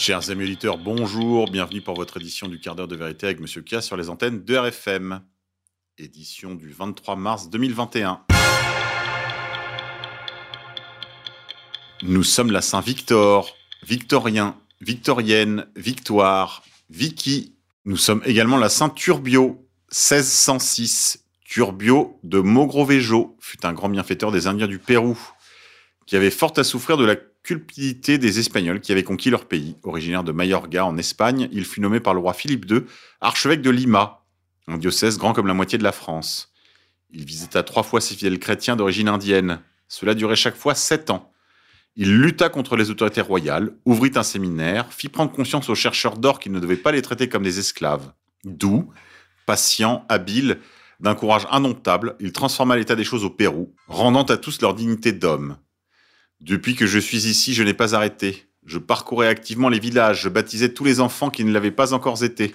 Chers 0.00 0.30
amis 0.30 0.44
auditeurs, 0.44 0.78
bonjour, 0.78 1.50
bienvenue 1.50 1.82
pour 1.82 1.94
votre 1.94 2.16
édition 2.16 2.48
du 2.48 2.58
quart 2.58 2.74
d'heure 2.74 2.88
de 2.88 2.96
vérité 2.96 3.26
avec 3.26 3.38
Monsieur 3.38 3.60
K 3.60 3.82
sur 3.82 3.98
les 3.98 4.08
antennes 4.08 4.42
de 4.42 4.56
RFM. 4.56 5.20
Édition 5.98 6.54
du 6.54 6.72
23 6.72 7.16
mars 7.16 7.50
2021. 7.50 8.22
Nous 12.02 12.22
sommes 12.22 12.50
la 12.50 12.62
Saint-Victor, 12.62 13.54
Victorien, 13.82 14.56
Victorienne, 14.80 15.66
Victoire, 15.76 16.62
Vicky. 16.88 17.54
Nous 17.84 17.98
sommes 17.98 18.22
également 18.24 18.56
la 18.56 18.70
Saint-Turbio, 18.70 19.68
1606. 19.92 21.26
Turbio 21.44 22.18
de 22.22 22.38
Mogrovejo 22.38 23.36
fut 23.38 23.66
un 23.66 23.74
grand 23.74 23.90
bienfaiteur 23.90 24.32
des 24.32 24.46
Indiens 24.46 24.66
du 24.66 24.78
Pérou, 24.78 25.18
qui 26.06 26.16
avait 26.16 26.30
fort 26.30 26.54
à 26.56 26.64
souffrir 26.64 26.96
de 26.96 27.04
la 27.04 27.16
cupidité 27.42 28.18
des 28.18 28.38
Espagnols 28.38 28.80
qui 28.80 28.92
avaient 28.92 29.02
conquis 29.02 29.30
leur 29.30 29.46
pays. 29.46 29.76
Originaire 29.82 30.24
de 30.24 30.32
Mayorga 30.32 30.84
en 30.84 30.96
Espagne, 30.96 31.48
il 31.52 31.64
fut 31.64 31.80
nommé 31.80 32.00
par 32.00 32.14
le 32.14 32.20
roi 32.20 32.34
Philippe 32.34 32.70
II 32.70 32.82
archevêque 33.20 33.62
de 33.62 33.70
Lima, 33.70 34.24
un 34.66 34.78
diocèse 34.78 35.18
grand 35.18 35.32
comme 35.32 35.46
la 35.46 35.54
moitié 35.54 35.78
de 35.78 35.84
la 35.84 35.92
France. 35.92 36.52
Il 37.10 37.24
visita 37.24 37.62
trois 37.62 37.82
fois 37.82 38.00
ses 38.00 38.14
fidèles 38.14 38.38
chrétiens 38.38 38.76
d'origine 38.76 39.08
indienne. 39.08 39.60
Cela 39.88 40.14
durait 40.14 40.36
chaque 40.36 40.56
fois 40.56 40.74
sept 40.74 41.10
ans. 41.10 41.32
Il 41.96 42.20
lutta 42.20 42.48
contre 42.48 42.76
les 42.76 42.90
autorités 42.90 43.20
royales, 43.20 43.72
ouvrit 43.84 44.12
un 44.14 44.22
séminaire, 44.22 44.92
fit 44.92 45.08
prendre 45.08 45.32
conscience 45.32 45.68
aux 45.68 45.74
chercheurs 45.74 46.18
d'or 46.18 46.38
qu'ils 46.38 46.52
ne 46.52 46.60
devaient 46.60 46.76
pas 46.76 46.92
les 46.92 47.02
traiter 47.02 47.28
comme 47.28 47.42
des 47.42 47.58
esclaves. 47.58 48.12
Doux, 48.44 48.92
patient, 49.44 50.04
habile, 50.08 50.60
d'un 51.00 51.14
courage 51.14 51.46
indomptable, 51.50 52.14
il 52.20 52.32
transforma 52.32 52.76
l'état 52.76 52.94
des 52.94 53.04
choses 53.04 53.24
au 53.24 53.30
Pérou, 53.30 53.74
rendant 53.88 54.22
à 54.22 54.36
tous 54.36 54.60
leur 54.60 54.74
dignité 54.74 55.12
d'homme. 55.12 55.56
Depuis 56.40 56.74
que 56.74 56.86
je 56.86 56.98
suis 56.98 57.26
ici, 57.26 57.52
je 57.52 57.62
n'ai 57.62 57.74
pas 57.74 57.94
arrêté. 57.94 58.46
Je 58.64 58.78
parcourais 58.78 59.28
activement 59.28 59.68
les 59.68 59.78
villages, 59.78 60.22
je 60.22 60.28
baptisais 60.28 60.72
tous 60.72 60.84
les 60.84 61.00
enfants 61.00 61.30
qui 61.30 61.44
ne 61.44 61.52
l'avaient 61.52 61.70
pas 61.70 61.92
encore 61.92 62.22
été. 62.22 62.54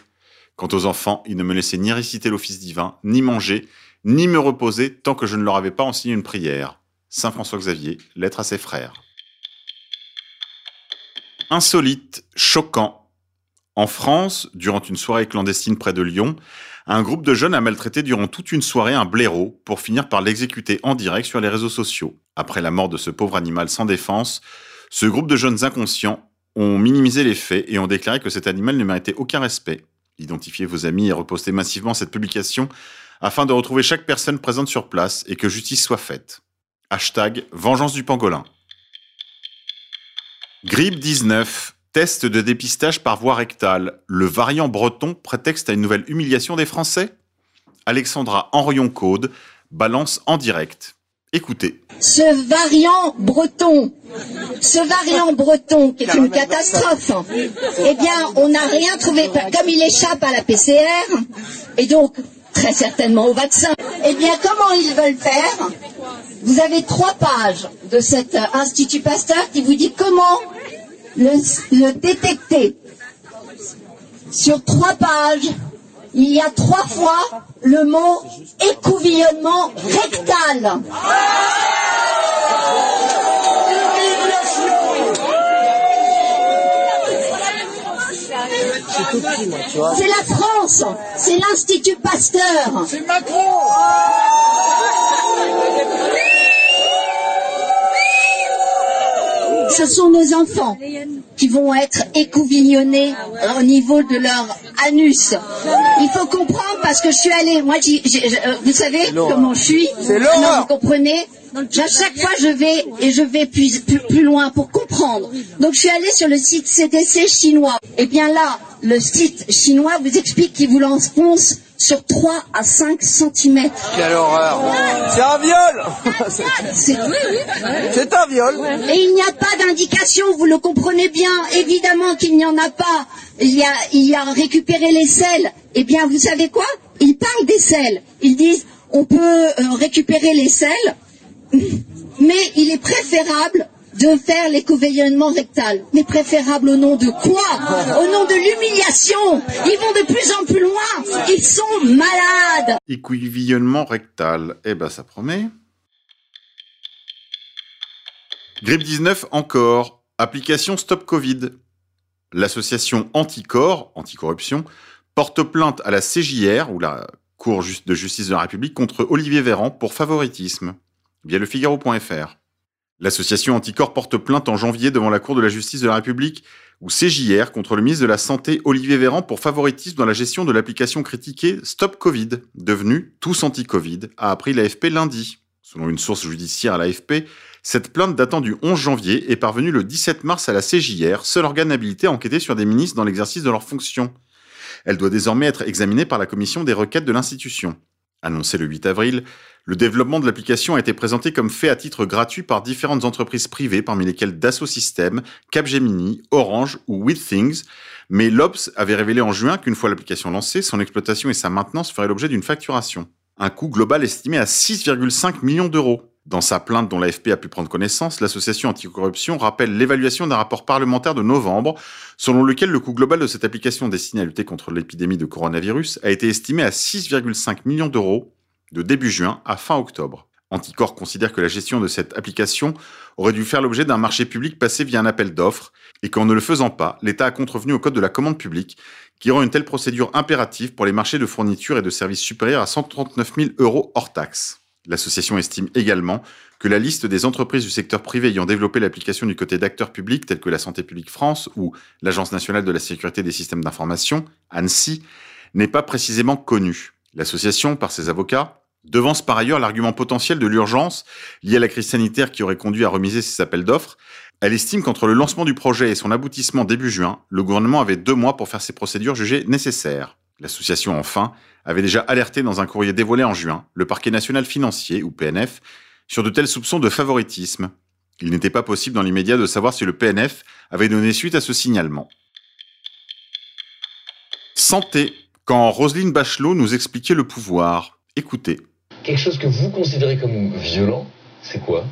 Quant 0.55 0.69
aux 0.71 0.85
enfants, 0.85 1.23
ils 1.27 1.35
ne 1.35 1.43
me 1.43 1.53
laissaient 1.53 1.77
ni 1.77 1.91
réciter 1.91 2.29
l'office 2.29 2.59
divin, 2.59 2.97
ni 3.03 3.21
manger, 3.21 3.67
ni 4.03 4.27
me 4.27 4.39
reposer 4.39 4.93
tant 4.93 5.13
que 5.13 5.25
je 5.25 5.35
ne 5.35 5.43
leur 5.43 5.55
avais 5.55 5.71
pas 5.71 5.83
enseigné 5.83 6.15
une 6.15 6.23
prière. 6.23 6.79
Saint 7.09 7.31
François 7.31 7.59
Xavier, 7.59 7.97
lettre 8.15 8.39
à 8.39 8.43
ses 8.43 8.57
frères. 8.57 8.93
Insolite, 11.49 12.23
choquant. 12.35 13.09
En 13.75 13.87
France, 13.87 14.49
durant 14.53 14.81
une 14.81 14.95
soirée 14.95 15.27
clandestine 15.27 15.77
près 15.77 15.93
de 15.93 16.01
Lyon, 16.01 16.37
un 16.87 17.01
groupe 17.01 17.25
de 17.25 17.33
jeunes 17.33 17.55
a 17.55 17.61
maltraité 17.61 18.03
durant 18.03 18.27
toute 18.27 18.51
une 18.51 18.61
soirée 18.61 18.93
un 18.93 19.05
blaireau 19.05 19.59
pour 19.65 19.79
finir 19.79 20.07
par 20.07 20.21
l'exécuter 20.21 20.79
en 20.83 20.93
direct 20.93 21.27
sur 21.27 21.41
les 21.41 21.49
réseaux 21.49 21.69
sociaux. 21.69 22.19
Après 22.35 22.61
la 22.61 22.69
mort 22.69 22.89
de 22.89 22.97
ce 22.97 23.09
pauvre 23.09 23.37
animal 23.37 23.69
sans 23.69 23.85
défense, 23.85 24.41
ce 24.91 25.05
groupe 25.07 25.27
de 25.27 25.35
jeunes 25.35 25.63
inconscients 25.63 26.29
ont 26.55 26.77
minimisé 26.77 27.23
les 27.23 27.35
faits 27.35 27.65
et 27.67 27.79
ont 27.79 27.87
déclaré 27.87 28.19
que 28.19 28.29
cet 28.29 28.45
animal 28.47 28.77
ne 28.77 28.83
méritait 28.83 29.15
aucun 29.15 29.39
respect. 29.39 29.83
Identifiez 30.19 30.65
vos 30.65 30.85
amis 30.85 31.07
et 31.07 31.11
repostez 31.11 31.51
massivement 31.51 31.93
cette 31.93 32.11
publication 32.11 32.69
afin 33.19 33.45
de 33.45 33.53
retrouver 33.53 33.81
chaque 33.83 34.05
personne 34.05 34.39
présente 34.39 34.67
sur 34.67 34.87
place 34.87 35.23
et 35.27 35.35
que 35.35 35.49
justice 35.49 35.83
soit 35.83 35.97
faite. 35.97 36.41
Hashtag 36.89 37.45
Vengeance 37.51 37.93
du 37.93 38.03
pangolin. 38.03 38.43
Grippe 40.63 40.99
19. 40.99 41.74
Test 41.95 42.25
de 42.25 42.41
dépistage 42.41 42.99
par 42.99 43.17
voie 43.17 43.35
rectale. 43.35 44.01
Le 44.07 44.25
variant 44.25 44.67
breton 44.67 45.13
prétexte 45.13 45.69
à 45.69 45.71
une 45.71 45.79
nouvelle 45.79 46.03
humiliation 46.09 46.57
des 46.57 46.65
Français? 46.65 47.13
Alexandra 47.85 48.49
Henrion-Caude 48.51 49.31
balance 49.71 50.19
en 50.25 50.35
direct. 50.35 50.95
Écoutez. 51.31 51.79
Ce 52.01 52.21
variant 52.49 53.15
breton, 53.17 53.93
ce 54.59 54.79
variant 54.79 55.31
breton 55.31 55.93
qui 55.93 56.03
est 56.03 56.13
une 56.15 56.29
catastrophe, 56.29 57.13
eh 57.79 57.93
bien, 57.93 58.29
on 58.35 58.49
n'a 58.49 58.67
rien 58.67 58.97
trouvé. 58.97 59.29
Comme 59.29 59.69
il 59.69 59.81
échappe 59.81 60.21
à 60.21 60.33
la 60.33 60.41
PCR, 60.41 60.83
et 61.77 61.85
donc 61.85 62.17
très 62.53 62.73
certainement 62.73 63.27
au 63.27 63.33
vaccin, 63.33 63.73
eh 64.05 64.13
bien, 64.15 64.33
comment 64.43 64.73
ils 64.73 64.93
veulent 64.93 65.15
faire? 65.15 65.69
Vous 66.43 66.59
avez 66.59 66.83
trois 66.83 67.13
pages 67.13 67.69
de 67.89 68.01
cet 68.01 68.37
Institut 68.53 68.99
Pasteur 68.99 69.49
qui 69.53 69.61
vous 69.61 69.75
dit 69.75 69.93
comment 69.93 70.41
le, 71.17 71.91
détecter. 71.93 72.75
Sur 74.31 74.63
trois 74.63 74.93
pages, 74.93 75.49
il 76.13 76.33
y 76.33 76.41
a 76.41 76.49
trois 76.49 76.85
fois 76.87 77.43
le 77.63 77.83
mot 77.85 78.21
écouvillonnement 78.71 79.71
rectal. 79.75 80.81
C'est 89.97 90.07
la 90.07 90.35
France, 90.35 90.83
c'est 91.17 91.37
l'Institut 91.37 91.95
Pasteur. 91.97 92.85
C'est 92.87 93.05
Macron. 93.05 93.61
Ce 99.69 99.85
sont 99.85 100.09
nos 100.09 100.33
enfants 100.33 100.77
qui 101.37 101.47
vont 101.47 101.73
être 101.73 102.03
écouvillonnés 102.13 103.13
au 103.57 103.63
niveau 103.63 104.01
de 104.03 104.17
leur 104.17 104.57
anus. 104.87 105.33
Il 106.01 106.09
faut 106.09 106.25
comprendre 106.25 106.79
parce 106.81 107.01
que 107.01 107.11
je 107.11 107.17
suis 107.17 107.31
allée, 107.31 107.61
moi, 107.61 107.75
euh, 107.75 108.53
vous 108.63 108.71
savez 108.71 108.99
comment 109.13 109.53
je 109.53 109.63
suis. 109.63 109.89
C'est 110.01 110.19
Vous 110.19 110.65
comprenez 110.67 111.27
à 111.55 111.87
chaque 111.87 112.19
fois, 112.19 112.31
je 112.39 112.47
vais 112.47 112.85
et 112.99 113.11
je 113.11 113.21
vais 113.21 113.45
plus, 113.45 113.79
plus, 113.79 114.23
loin 114.23 114.49
pour 114.49 114.69
comprendre. 114.71 115.31
Donc, 115.59 115.73
je 115.73 115.79
suis 115.79 115.89
allée 115.89 116.11
sur 116.13 116.27
le 116.27 116.37
site 116.37 116.67
CDC 116.67 117.27
chinois. 117.27 117.77
Et 117.97 118.03
eh 118.03 118.05
bien 118.07 118.31
là, 118.31 118.59
le 118.81 118.99
site 118.99 119.51
chinois 119.51 119.93
vous 120.01 120.17
explique 120.17 120.53
qu'il 120.53 120.69
vous 120.69 120.79
l'enfonce 120.79 121.59
sur 121.77 122.03
3 122.05 122.43
à 122.53 122.63
5 122.63 123.01
cm. 123.01 123.69
Quelle 123.95 124.13
horreur 124.13 124.61
C'est 125.13 125.21
un 125.21 125.37
viol 125.37 125.85
C'est 127.93 128.13
un 128.13 128.27
viol 128.27 128.55
Et 128.93 128.99
il 128.99 129.13
n'y 129.13 129.21
a 129.21 129.33
pas 129.33 129.55
d'indication, 129.59 130.25
vous 130.37 130.45
le 130.45 130.57
comprenez 130.57 131.09
bien, 131.09 131.31
évidemment 131.57 132.15
qu'il 132.15 132.37
n'y 132.37 132.45
en 132.45 132.57
a 132.57 132.69
pas. 132.69 133.07
Il 133.39 133.55
y 133.55 133.63
a, 133.63 133.73
il 133.91 134.05
y 134.05 134.15
a 134.15 134.23
récupérer 134.23 134.91
les 134.91 135.05
selles. 135.07 135.51
Eh 135.73 135.83
bien, 135.83 136.07
vous 136.07 136.19
savez 136.19 136.49
quoi? 136.49 136.65
Ils 137.01 137.17
parlent 137.17 137.45
des 137.45 137.59
selles. 137.59 138.01
Ils 138.21 138.37
disent, 138.37 138.65
on 138.91 139.03
peut 139.03 139.17
euh, 139.19 139.51
récupérer 139.77 140.33
les 140.33 140.47
selles, 140.49 140.95
mais 141.51 142.51
il 142.55 142.71
est 142.71 142.81
préférable 142.81 143.69
de 143.99 144.17
faire 144.17 144.49
l'écouvillonnement 144.49 145.31
rectal. 145.31 145.83
Mais 145.93 146.03
préférable 146.03 146.69
au 146.69 146.75
nom 146.75 146.95
de 146.97 147.05
quoi? 147.05 147.99
Au 147.99 148.11
nom 148.11 148.25
de 148.25 148.33
l'humiliation 148.33 149.41
Ils 149.65 149.77
vont 149.79 149.93
de 149.93 150.05
plus 150.05 150.31
en 150.33 150.45
plus 150.45 150.59
loin 150.59 151.25
Ils 151.29 151.43
sont 151.43 151.63
malades 151.85 152.77
Écouvillonnement 152.87 153.85
rectal. 153.85 154.57
Eh 154.65 154.75
ben, 154.75 154.89
ça 154.89 155.03
promet. 155.03 155.47
Grippe 158.63 158.83
19 158.83 159.25
encore. 159.31 160.03
Application 160.17 160.77
Stop 160.77 161.05
Covid. 161.05 161.49
L'association 162.33 163.09
Anticorps, 163.13 163.91
Anticorruption, 163.95 164.65
porte 165.13 165.41
plainte 165.43 165.81
à 165.85 165.91
la 165.91 166.01
CJR, 166.01 166.71
ou 166.71 166.79
la 166.79 167.07
Cour 167.37 167.63
de 167.85 167.93
justice 167.93 168.27
de 168.27 168.31
la 168.33 168.39
République, 168.39 168.73
contre 168.73 169.05
Olivier 169.09 169.41
Véran 169.41 169.71
pour 169.71 169.93
favoritisme, 169.93 170.75
via 171.25 171.39
le 171.39 171.45
Figaro.fr. 171.45 172.37
L'association 172.99 173.55
Anticorps 173.55 173.93
porte 173.93 174.17
plainte 174.17 174.47
en 174.47 174.55
janvier 174.55 174.89
devant 174.89 175.09
la 175.09 175.19
Cour 175.19 175.35
de 175.35 175.41
la 175.41 175.49
justice 175.49 175.81
de 175.81 175.87
la 175.87 175.95
République 175.95 176.45
ou 176.81 176.87
CJR 176.87 177.51
contre 177.51 177.75
le 177.75 177.81
ministre 177.81 178.03
de 178.03 178.07
la 178.07 178.17
Santé 178.17 178.61
Olivier 178.63 178.97
Véran 178.97 179.21
pour 179.21 179.39
favoritisme 179.39 179.97
dans 179.97 180.05
la 180.05 180.13
gestion 180.13 180.45
de 180.45 180.51
l'application 180.51 181.03
critiquée 181.03 181.59
Stop 181.63 181.97
Covid, 181.97 182.29
devenue 182.53 183.15
Tous 183.19 183.43
Anti-Covid, 183.43 184.01
a 184.17 184.31
appris 184.31 184.53
l'AFP 184.53 184.85
lundi. 184.85 185.39
Selon 185.61 185.89
une 185.89 185.97
source 185.97 186.27
judiciaire 186.27 186.75
à 186.75 186.77
l'AFP, 186.77 187.25
cette 187.63 187.91
plainte 187.91 188.15
datant 188.15 188.39
du 188.39 188.55
11 188.61 188.79
janvier 188.79 189.31
est 189.31 189.35
parvenue 189.35 189.71
le 189.71 189.83
17 189.83 190.23
mars 190.23 190.47
à 190.47 190.53
la 190.53 190.61
CJR, 190.61 191.25
seul 191.25 191.43
organe 191.43 191.71
habilité 191.71 192.07
à 192.07 192.11
enquêter 192.11 192.39
sur 192.39 192.55
des 192.55 192.65
ministres 192.65 192.95
dans 192.95 193.03
l'exercice 193.03 193.41
de 193.41 193.49
leurs 193.49 193.63
fonctions. 193.63 194.13
Elle 194.85 194.97
doit 194.97 195.09
désormais 195.09 195.47
être 195.47 195.63
examinée 195.63 196.05
par 196.05 196.19
la 196.19 196.27
commission 196.27 196.63
des 196.63 196.73
requêtes 196.73 197.05
de 197.05 197.11
l'institution. 197.11 197.75
Annoncé 198.25 198.57
le 198.57 198.65
8 198.65 198.87
avril, 198.87 199.23
le 199.65 199.75
développement 199.75 200.19
de 200.19 200.25
l'application 200.25 200.73
a 200.73 200.79
été 200.79 200.93
présenté 200.93 201.31
comme 201.31 201.51
fait 201.51 201.69
à 201.69 201.75
titre 201.75 202.05
gratuit 202.05 202.41
par 202.41 202.63
différentes 202.63 203.05
entreprises 203.05 203.47
privées, 203.47 203.83
parmi 203.83 204.03
lesquelles 204.03 204.39
Dassault 204.39 204.65
Systèmes, 204.65 205.21
Capgemini, 205.51 206.23
Orange 206.31 206.79
ou 206.87 207.03
WithThings, 207.03 207.61
mais 208.09 208.31
l'Obs 208.31 208.71
avait 208.75 208.95
révélé 208.95 209.21
en 209.21 209.31
juin 209.31 209.59
qu'une 209.59 209.75
fois 209.75 209.89
l'application 209.89 210.31
lancée, 210.31 210.63
son 210.63 210.79
exploitation 210.79 211.29
et 211.29 211.35
sa 211.35 211.51
maintenance 211.51 211.91
feraient 211.91 212.07
l'objet 212.07 212.27
d'une 212.27 212.41
facturation. 212.41 213.07
Un 213.37 213.51
coût 213.51 213.69
global 213.69 214.03
estimé 214.03 214.39
à 214.39 214.45
6,5 214.45 215.43
millions 215.43 215.67
d'euros. 215.67 216.14
Dans 216.25 216.41
sa 216.41 216.59
plainte 216.59 216.89
dont 216.89 216.97
l'AFP 216.97 217.27
a 217.27 217.37
pu 217.37 217.49
prendre 217.49 217.69
connaissance, 217.69 218.19
l'association 218.19 218.69
anticorruption 218.69 219.37
rappelle 219.37 219.77
l'évaluation 219.77 220.25
d'un 220.25 220.37
rapport 220.37 220.65
parlementaire 220.65 221.13
de 221.13 221.21
novembre, 221.21 221.75
selon 222.17 222.43
lequel 222.43 222.71
le 222.71 222.79
coût 222.79 222.93
global 222.93 223.19
de 223.19 223.27
cette 223.27 223.45
application 223.45 223.89
destinée 223.89 224.23
à 224.23 224.25
lutter 224.25 224.43
contre 224.43 224.71
l'épidémie 224.71 225.17
de 225.17 225.25
coronavirus 225.25 225.99
a 226.01 226.09
été 226.09 226.27
estimé 226.27 226.63
à 226.63 226.71
6,5 226.71 227.59
millions 227.65 227.87
d'euros 227.87 228.33
de 228.71 228.81
début 228.81 229.11
juin 229.11 229.41
à 229.45 229.55
fin 229.55 229.75
octobre. 229.75 230.27
Anticor 230.49 230.95
considère 230.95 231.31
que 231.31 231.41
la 231.41 231.47
gestion 231.47 231.79
de 231.79 231.87
cette 231.87 232.17
application 232.17 232.73
aurait 233.17 233.33
dû 233.33 233.43
faire 233.43 233.61
l'objet 233.61 233.85
d'un 233.85 233.97
marché 233.97 234.25
public 234.25 234.57
passé 234.57 234.83
via 234.83 234.99
un 234.99 235.05
appel 235.05 235.33
d'offres 235.33 235.73
et 236.01 236.09
qu'en 236.09 236.25
ne 236.25 236.33
le 236.33 236.41
faisant 236.41 236.71
pas, 236.71 236.97
l'État 237.03 237.27
a 237.27 237.31
contrevenu 237.31 237.73
au 237.73 237.79
Code 237.79 237.93
de 237.93 237.99
la 237.99 238.09
commande 238.09 238.39
publique 238.39 238.77
qui 239.19 239.29
rend 239.29 239.43
une 239.43 239.51
telle 239.51 239.65
procédure 239.65 240.09
impérative 240.13 240.73
pour 240.73 240.87
les 240.87 240.91
marchés 240.91 241.19
de 241.19 241.25
fourniture 241.27 241.77
et 241.77 241.83
de 241.83 241.89
services 241.91 242.19
supérieurs 242.19 242.63
à 242.63 242.67
139 242.67 243.33
000 243.37 243.49
euros 243.59 243.91
hors 243.93 244.11
taxes. 244.11 244.64
L'association 244.87 245.37
estime 245.37 245.69
également 245.75 246.21
que 246.59 246.67
la 246.67 246.79
liste 246.79 247.05
des 247.05 247.25
entreprises 247.25 247.63
du 247.63 247.69
secteur 247.69 248.01
privé 248.01 248.29
ayant 248.29 248.45
développé 248.45 248.79
l'application 248.79 249.27
du 249.27 249.35
côté 249.35 249.57
d'acteurs 249.57 249.91
publics 249.91 250.25
tels 250.25 250.39
que 250.39 250.49
la 250.49 250.59
Santé 250.59 250.83
publique 250.83 251.09
France 251.09 251.49
ou 251.55 251.73
l'Agence 252.01 252.31
nationale 252.31 252.65
de 252.65 252.71
la 252.71 252.79
sécurité 252.79 253.23
des 253.23 253.31
systèmes 253.31 253.63
d'information, 253.63 254.25
ANSI, 254.51 255.03
n'est 255.53 255.67
pas 255.67 255.83
précisément 255.83 256.37
connue. 256.37 256.93
L'association, 257.13 257.75
par 257.75 257.91
ses 257.91 258.09
avocats, 258.09 258.61
devance 258.83 259.25
par 259.25 259.37
ailleurs 259.37 259.59
l'argument 259.59 259.93
potentiel 259.93 260.39
de 260.39 260.47
l'urgence 260.47 261.05
lié 261.43 261.57
à 261.57 261.59
la 261.59 261.67
crise 261.67 261.87
sanitaire 261.87 262.31
qui 262.31 262.43
aurait 262.43 262.57
conduit 262.57 262.85
à 262.85 262.89
remiser 262.89 263.21
ses 263.21 263.41
appels 263.41 263.63
d'offres. 263.63 263.97
Elle 264.41 264.53
estime 264.53 264.83
qu'entre 264.83 265.07
le 265.07 265.13
lancement 265.13 265.45
du 265.45 265.55
projet 265.55 265.89
et 265.89 265.95
son 265.95 266.11
aboutissement 266.11 266.65
début 266.65 266.89
juin, 266.89 267.19
le 267.29 267.43
gouvernement 267.43 267.81
avait 267.81 267.95
deux 267.95 268.13
mois 268.13 268.37
pour 268.37 268.49
faire 268.49 268.61
ces 268.61 268.73
procédures 268.73 269.15
jugées 269.15 269.45
nécessaires. 269.47 270.17
L'association, 270.39 270.99
enfin, 270.99 271.31
avait 271.65 271.81
déjà 271.81 272.01
alerté 272.01 272.43
dans 272.43 272.61
un 272.61 272.67
courrier 272.67 272.93
dévoilé 272.93 273.23
en 273.23 273.33
juin 273.33 273.65
le 273.73 273.85
parquet 273.85 274.11
national 274.11 274.45
financier, 274.45 275.03
ou 275.03 275.11
PNF, 275.11 275.61
sur 276.07 276.23
de 276.23 276.29
tels 276.29 276.47
soupçons 276.47 276.79
de 276.79 276.89
favoritisme. 276.89 277.71
Il 278.21 278.29
n'était 278.29 278.49
pas 278.49 278.63
possible 278.63 278.95
dans 278.95 279.01
l'immédiat 279.01 279.37
de 279.37 279.45
savoir 279.45 279.73
si 279.73 279.83
le 279.83 279.97
PNF 279.97 280.43
avait 280.69 280.87
donné 280.87 281.11
suite 281.11 281.35
à 281.35 281.41
ce 281.41 281.53
signalement. 281.53 282.07
Santé. 284.55 285.13
Quand 285.43 285.69
Roselyne 285.69 286.11
Bachelot 286.11 286.55
nous 286.55 286.73
expliquait 286.73 287.13
le 287.13 287.27
pouvoir. 287.27 287.99
Écoutez. 288.15 288.59
Quelque 289.03 289.19
chose 289.19 289.37
que 289.37 289.45
vous 289.45 289.69
considérez 289.69 290.17
comme 290.17 290.55
violent, 290.55 291.05
c'est 291.43 291.63
quoi? 291.63 291.85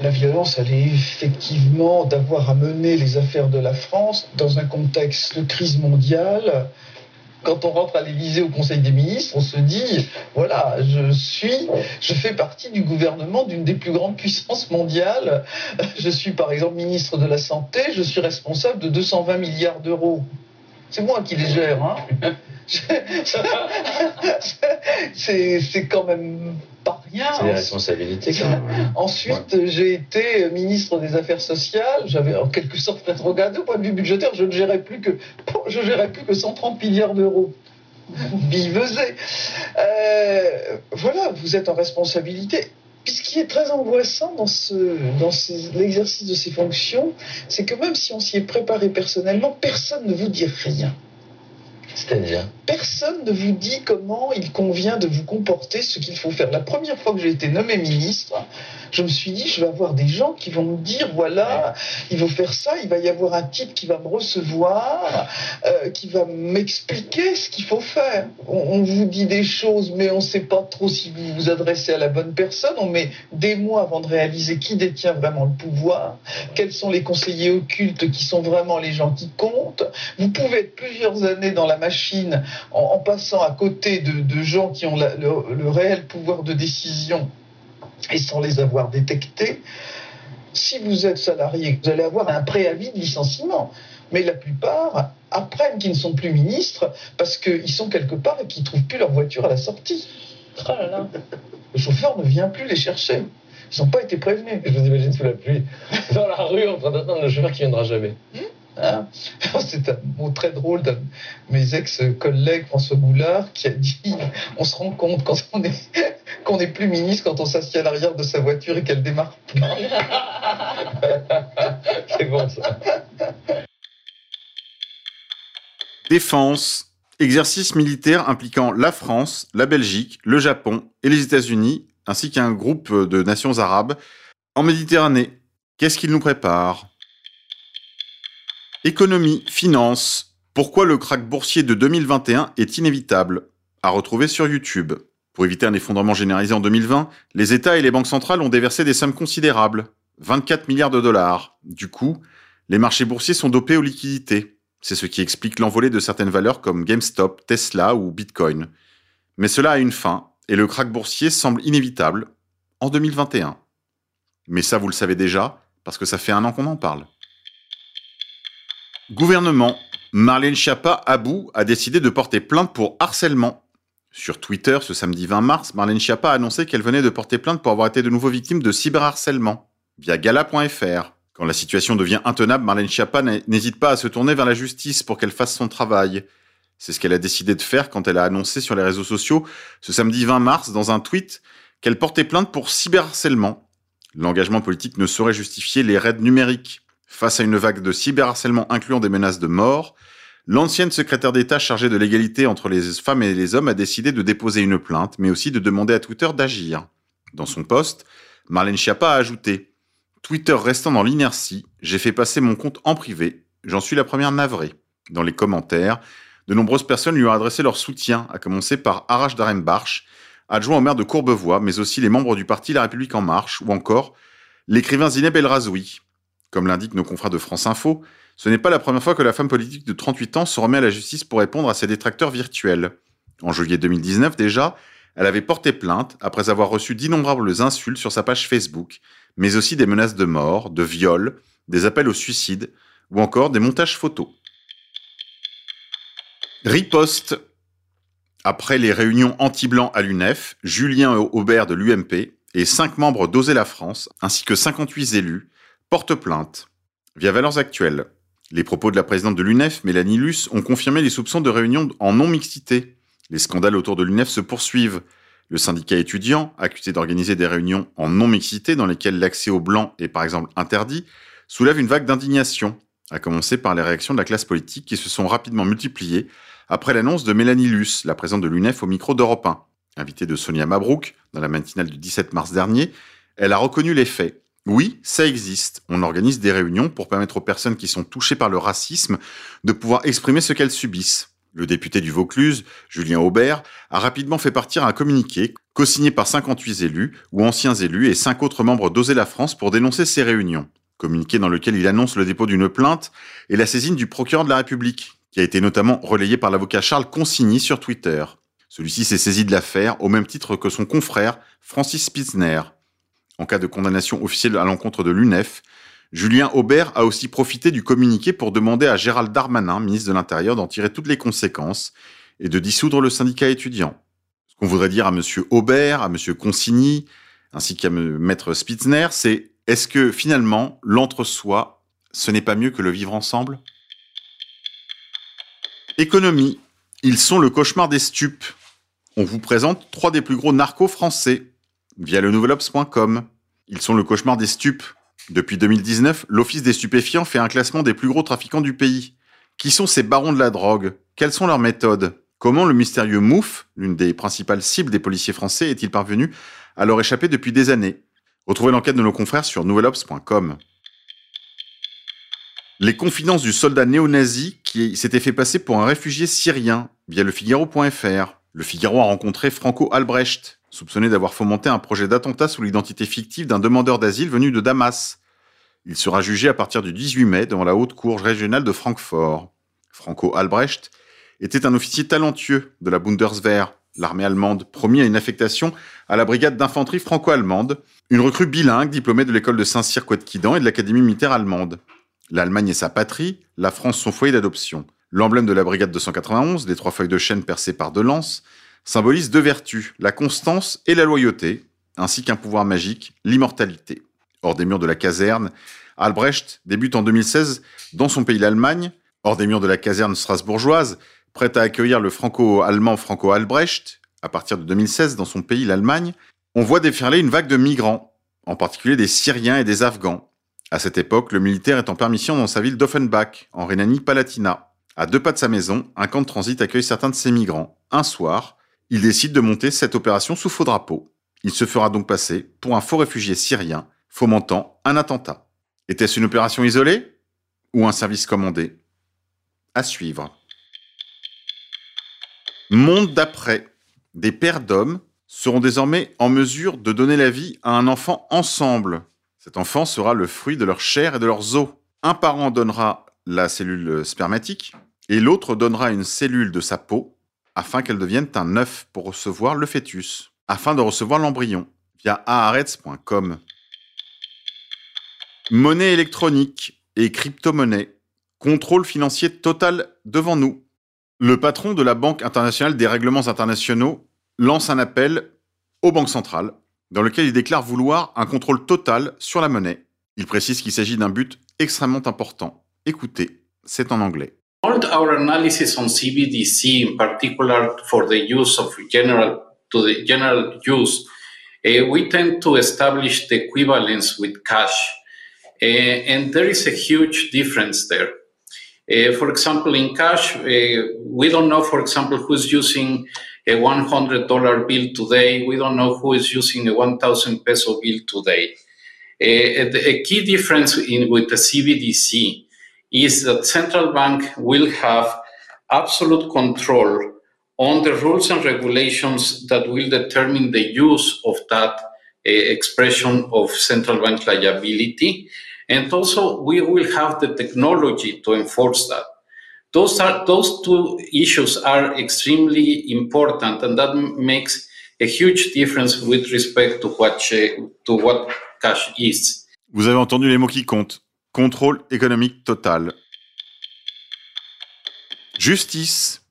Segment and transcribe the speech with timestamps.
[0.00, 4.64] La violence, elle est effectivement d'avoir à mener les affaires de la France dans un
[4.64, 6.70] contexte de crise mondiale
[7.42, 11.68] quand on rentre à l'Élysée au Conseil des ministres, on se dit voilà, je suis,
[12.00, 15.44] je fais partie du gouvernement d'une des plus grandes puissances mondiales.
[15.98, 20.22] Je suis par exemple ministre de la Santé, je suis responsable de 220 milliards d'euros.
[20.90, 21.82] C'est moi qui les gère.
[21.82, 21.96] Hein
[25.14, 26.54] c'est quand même
[26.84, 27.26] pas rien.
[27.36, 28.32] C'est des responsabilités.
[28.94, 32.02] Ensuite, j'ai été ministre des Affaires sociales.
[32.04, 34.30] J'avais en quelque sorte rétrogradé au point de vue budgétaire.
[34.34, 35.16] Je ne gérais plus que,
[35.66, 37.54] je gérais plus que 130 milliards d'euros.
[38.50, 39.14] Bivesé.
[39.78, 42.70] Euh, voilà, vous êtes en responsabilité.
[43.04, 44.74] Puis ce qui est très angoissant dans, ce,
[45.18, 45.30] dans
[45.74, 47.12] l'exercice de ces fonctions,
[47.48, 50.94] c'est que même si on s'y est préparé personnellement, personne ne vous dit rien.
[51.94, 52.46] C'est-à-dire?
[52.68, 56.50] Personne ne vous dit comment il convient de vous comporter, ce qu'il faut faire.
[56.50, 58.34] La première fois que j'ai été nommé ministre,
[58.90, 61.72] je me suis dit, je vais avoir des gens qui vont me dire, voilà,
[62.10, 65.28] il faut faire ça, il va y avoir un type qui va me recevoir,
[65.64, 68.26] euh, qui va m'expliquer ce qu'il faut faire.
[68.46, 71.94] On, vous dit des choses, mais on ne sait pas trop si vous vous adressez
[71.94, 72.74] à la bonne personne.
[72.76, 76.18] On met des mois avant de réaliser qui détient vraiment le pouvoir,
[76.54, 79.84] quels sont les conseillers occultes qui sont vraiment les gens qui comptent.
[80.18, 84.86] Vous pouvez être plusieurs années dans la machine en, passant à côté de, gens qui
[84.86, 87.28] ont le réel pouvoir de décision
[88.10, 89.60] et sans les avoir détectés,
[90.52, 93.72] si vous êtes salarié, vous allez avoir un préavis de licenciement.
[94.12, 98.46] Mais la plupart apprennent qu'ils ne sont plus ministres parce qu'ils sont quelque part et
[98.46, 100.08] qu'ils ne trouvent plus leur voiture à la sortie.
[100.68, 100.72] Oh
[101.74, 103.24] le chauffeur ne vient plus les chercher.
[103.70, 104.60] Ils n'ont pas été prévenus.
[104.64, 105.62] Je vous imagine sous la pluie,
[106.14, 108.14] dans la rue, en train d'attendre le chauffeur qui viendra jamais.
[108.34, 108.38] Hmm
[109.60, 110.96] c'est un mot très drôle de
[111.50, 114.16] mes ex-collègues François Boulard qui a dit
[114.56, 115.90] on se rend compte quand on est
[116.44, 119.36] qu'on n'est plus ministre quand on s'assied à l'arrière de sa voiture et qu'elle démarre
[122.18, 122.78] c'est bon ça.
[126.10, 126.84] Défense.
[127.20, 132.92] Exercice militaire impliquant la France, la Belgique, le Japon et les États-Unis, ainsi qu'un groupe
[132.92, 133.96] de nations arabes
[134.54, 135.40] en Méditerranée.
[135.78, 136.86] Qu'est-ce qu'il nous prépare
[138.88, 140.38] Économie, finance.
[140.54, 143.50] Pourquoi le krach boursier de 2021 est inévitable?
[143.82, 144.94] À retrouver sur YouTube.
[145.34, 148.84] Pour éviter un effondrement généralisé en 2020, les États et les banques centrales ont déversé
[148.84, 149.88] des sommes considérables,
[150.20, 151.58] 24 milliards de dollars.
[151.64, 152.16] Du coup,
[152.70, 154.58] les marchés boursiers sont dopés aux liquidités.
[154.80, 158.68] C'est ce qui explique l'envolée de certaines valeurs comme GameStop, Tesla ou Bitcoin.
[159.36, 162.28] Mais cela a une fin, et le krach boursier semble inévitable
[162.80, 163.58] en 2021.
[164.46, 167.04] Mais ça, vous le savez déjà, parce que ça fait un an qu'on en parle.
[169.10, 169.78] Gouvernement.
[170.12, 173.64] Marlène Schiappa, Abou, a décidé de porter plainte pour harcèlement.
[174.10, 177.62] Sur Twitter, ce samedi 20 mars, Marlène Schiappa a annoncé qu'elle venait de porter plainte
[177.62, 181.12] pour avoir été de nouveau victime de cyberharcèlement via gala.fr.
[181.32, 185.02] Quand la situation devient intenable, Marlène Schiappa n'hésite pas à se tourner vers la justice
[185.02, 186.24] pour qu'elle fasse son travail.
[186.76, 189.46] C'est ce qu'elle a décidé de faire quand elle a annoncé sur les réseaux sociaux
[189.80, 191.40] ce samedi 20 mars dans un tweet
[191.80, 193.70] qu'elle portait plainte pour cyberharcèlement.
[194.14, 196.82] L'engagement politique ne saurait justifier les raids numériques.
[197.10, 199.96] Face à une vague de cyberharcèlement incluant des menaces de mort,
[200.46, 204.22] l'ancienne secrétaire d'État chargée de l'égalité entre les femmes et les hommes a décidé de
[204.22, 206.86] déposer une plainte, mais aussi de demander à Twitter d'agir.
[207.32, 208.04] Dans son poste,
[208.50, 209.74] Marlène Schiappa a ajouté
[210.22, 214.30] Twitter restant dans l'inertie, j'ai fait passer mon compte en privé, j'en suis la première
[214.30, 214.74] navrée.
[215.10, 216.00] Dans les commentaires,
[216.46, 220.06] de nombreuses personnes lui ont adressé leur soutien, à commencer par Arash Darembarch,
[220.50, 223.62] adjoint au maire de Courbevoie, mais aussi les membres du parti La République En Marche,
[223.62, 224.14] ou encore
[224.66, 226.00] l'écrivain Zineb El Razoui,
[226.50, 228.02] comme l'indiquent nos confrères de France Info,
[228.36, 230.78] ce n'est pas la première fois que la femme politique de 38 ans se remet
[230.78, 232.92] à la justice pour répondre à ses détracteurs virtuels.
[233.42, 234.76] En juillet 2019 déjà,
[235.20, 239.00] Elle avait porté plainte après avoir reçu d'innombrables insultes sur sa page Facebook,
[239.36, 242.72] mais aussi des menaces de mort, de viol, des appels au suicide
[243.10, 244.28] ou encore des montages photos.
[246.64, 247.36] Riposte.
[248.44, 253.64] Après les réunions anti-blanc à l'UNEF, Julien Aubert de l'UMP et cinq membres d'Oser la
[253.64, 255.50] France, ainsi que 58 élus,
[255.90, 256.68] portent plainte.
[257.16, 258.06] Via Valeurs Actuelles,
[258.50, 261.88] les propos de la présidente de l'UNEF, Mélanie Luce, ont confirmé les soupçons de réunion
[261.98, 262.96] en non-mixité.
[263.30, 265.00] Les scandales autour de l'UNEF se poursuivent.
[265.48, 270.08] Le syndicat étudiant, accusé d'organiser des réunions en non-mixité dans lesquelles l'accès aux blancs est
[270.08, 271.06] par exemple interdit,
[271.46, 272.78] soulève une vague d'indignation,
[273.10, 276.28] à commencer par les réactions de la classe politique qui se sont rapidement multipliées
[276.68, 279.58] après l'annonce de Mélanie Luce, la présidente de l'UNEF au micro d'Europe 1.
[279.96, 282.92] Invitée de Sonia Mabrouk dans la matinale du 17 mars dernier,
[283.36, 284.42] elle a reconnu les faits.
[284.66, 285.82] Oui, ça existe.
[285.88, 289.18] On organise des réunions pour permettre aux personnes qui sont touchées par le racisme
[289.64, 291.30] de pouvoir exprimer ce qu'elles subissent.
[291.54, 296.82] Le député du Vaucluse, Julien Aubert, a rapidement fait partir un communiqué co-signé par 58
[296.82, 300.68] élus ou anciens élus et 5 autres membres d'Oser la France pour dénoncer ces réunions
[300.98, 303.12] communiqué dans lequel il annonce le dépôt d'une plainte
[303.48, 306.82] et la saisine du procureur de la République, qui a été notamment relayé par l'avocat
[306.82, 308.24] Charles Consigny sur Twitter.
[308.68, 312.60] Celui-ci s'est saisi de l'affaire au même titre que son confrère Francis Spitzner.
[313.38, 315.62] En cas de condamnation officielle à l'encontre de l'UNEF,
[316.12, 320.56] Julien Aubert a aussi profité du communiqué pour demander à Gérald Darmanin, ministre de l'Intérieur,
[320.56, 321.92] d'en tirer toutes les conséquences
[322.40, 324.00] et de dissoudre le syndicat étudiant.
[324.48, 325.22] Ce qu'on voudrait dire à M.
[325.50, 326.16] Aubert, à M.
[326.34, 327.06] Consigny,
[327.52, 332.90] ainsi qu'à Maître Spitzner, c'est est-ce que finalement, l'entre-soi, ce n'est pas mieux que le
[332.90, 333.60] vivre ensemble?
[335.98, 336.58] Économie.
[337.04, 338.44] Ils sont le cauchemar des stupes.
[339.16, 341.52] On vous présente trois des plus gros narcos français
[341.98, 343.24] via le nouvelops.com.
[343.68, 344.82] Ils sont le cauchemar des stupes.
[345.30, 349.14] Depuis 2019, l'Office des stupéfiants fait un classement des plus gros trafiquants du pays.
[349.58, 350.94] Qui sont ces barons de la drogue?
[351.16, 352.14] Quelles sont leurs méthodes?
[352.38, 356.32] Comment le mystérieux Mouf, l'une des principales cibles des policiers français, est-il parvenu
[356.76, 358.04] à leur échapper depuis des années?
[358.46, 360.56] Retrouvez l'enquête de nos confrères sur nouvelops.com.
[362.80, 367.32] Les confidences du soldat néo-nazi qui s'était fait passer pour un réfugié syrien via le
[367.32, 368.38] Figaro.fr.
[368.52, 373.46] Le Figaro a rencontré Franco Albrecht, soupçonné d'avoir fomenté un projet d'attentat sous l'identité fictive
[373.46, 375.18] d'un demandeur d'asile venu de Damas.
[375.86, 379.52] Il sera jugé à partir du 18 mai devant la haute cour régionale de Francfort.
[379.90, 380.90] Franco Albrecht
[381.40, 385.72] était un officier talentueux de la Bundeswehr, l'armée allemande, promis à une affectation
[386.08, 387.78] à la brigade d'infanterie franco-allemande,
[388.10, 391.78] une recrue bilingue diplômée de l'école de Saint-Cyr Quidan et de l'académie militaire allemande.
[392.30, 394.86] L'Allemagne est sa patrie, la France son foyer d'adoption.
[395.10, 398.42] L'emblème de la brigade 291, les trois feuilles de chêne percées par deux lances,
[398.88, 401.62] symbolise deux vertus, la constance et la loyauté,
[401.98, 404.00] ainsi qu'un pouvoir magique, l'immortalité.
[404.40, 405.50] Hors des murs de la caserne,
[405.98, 407.60] Albrecht débute en 2016
[407.92, 408.90] dans son pays l'Allemagne,
[409.24, 410.98] hors des murs de la caserne strasbourgeoise,
[411.34, 416.14] prête à accueillir le franco-allemand Franco Albrecht, à partir de 2016 dans son pays, l'Allemagne,
[416.54, 418.14] on voit déferler une vague de migrants,
[418.46, 420.30] en particulier des Syriens et des Afghans.
[420.70, 424.72] À cette époque, le militaire est en permission dans sa ville d'Offenbach, en Rhénanie-Palatinat.
[424.96, 427.78] À deux pas de sa maison, un camp de transit accueille certains de ces migrants.
[427.90, 428.57] Un soir,
[428.90, 431.14] il décide de monter cette opération sous faux drapeau.
[431.42, 435.46] Il se fera donc passer pour un faux réfugié syrien, fomentant un attentat.
[435.88, 437.18] Était-ce une opération isolée
[437.74, 438.78] ou un service commandé?
[439.74, 440.36] À suivre.
[442.70, 443.74] Monde d'après.
[444.14, 449.02] Des pères d'hommes seront désormais en mesure de donner la vie à un enfant ensemble.
[449.38, 451.68] Cet enfant sera le fruit de leur chair et de leurs os.
[452.02, 454.72] Un parent donnera la cellule spermatique
[455.08, 457.17] et l'autre donnera une cellule de sa peau
[457.58, 461.66] afin qu'elle devienne un œuf pour recevoir le fœtus, afin de recevoir l'embryon
[462.00, 463.40] via aharets.com.
[465.50, 467.96] Monnaie électronique et crypto-monnaie.
[468.38, 470.64] Contrôle financier total devant nous.
[471.18, 475.32] Le patron de la Banque internationale des règlements internationaux lance un appel
[475.82, 476.52] aux banques centrales
[476.92, 479.84] dans lequel il déclare vouloir un contrôle total sur la monnaie.
[480.16, 482.64] Il précise qu'il s'agit d'un but extrêmement important.
[482.86, 484.37] Écoutez, c'est en anglais.
[484.68, 490.60] All our analysis on CBDC, in particular for the use of general to the general
[490.66, 491.08] use,
[491.66, 494.78] uh, we tend to establish the equivalence with cash,
[495.62, 498.10] uh, and there is a huge difference there.
[498.92, 503.08] Uh, for example, in cash, uh, we don't know, for example, who's using
[503.46, 505.46] a $100 bill today.
[505.46, 508.54] We don't know who is using a 1,000 peso bill today.
[509.18, 512.47] Uh, a key difference in, with the CBDC
[512.92, 515.20] is that central bank will have
[515.70, 517.12] absolute control
[517.58, 521.82] on the rules and regulations that will determine the use of that uh,
[522.24, 525.28] expression of central bank liability
[525.68, 529.04] and also, we will have the technology to enforce that.
[529.72, 534.66] Those are those two issues are extremely important, and that makes
[534.98, 538.30] a huge difference with respect to what, to what
[538.62, 539.44] cash is.
[539.70, 541.02] Vous avez entendu les mots qui comptent.
[541.38, 542.94] Contrôle économique total.
[545.38, 546.26] Justice.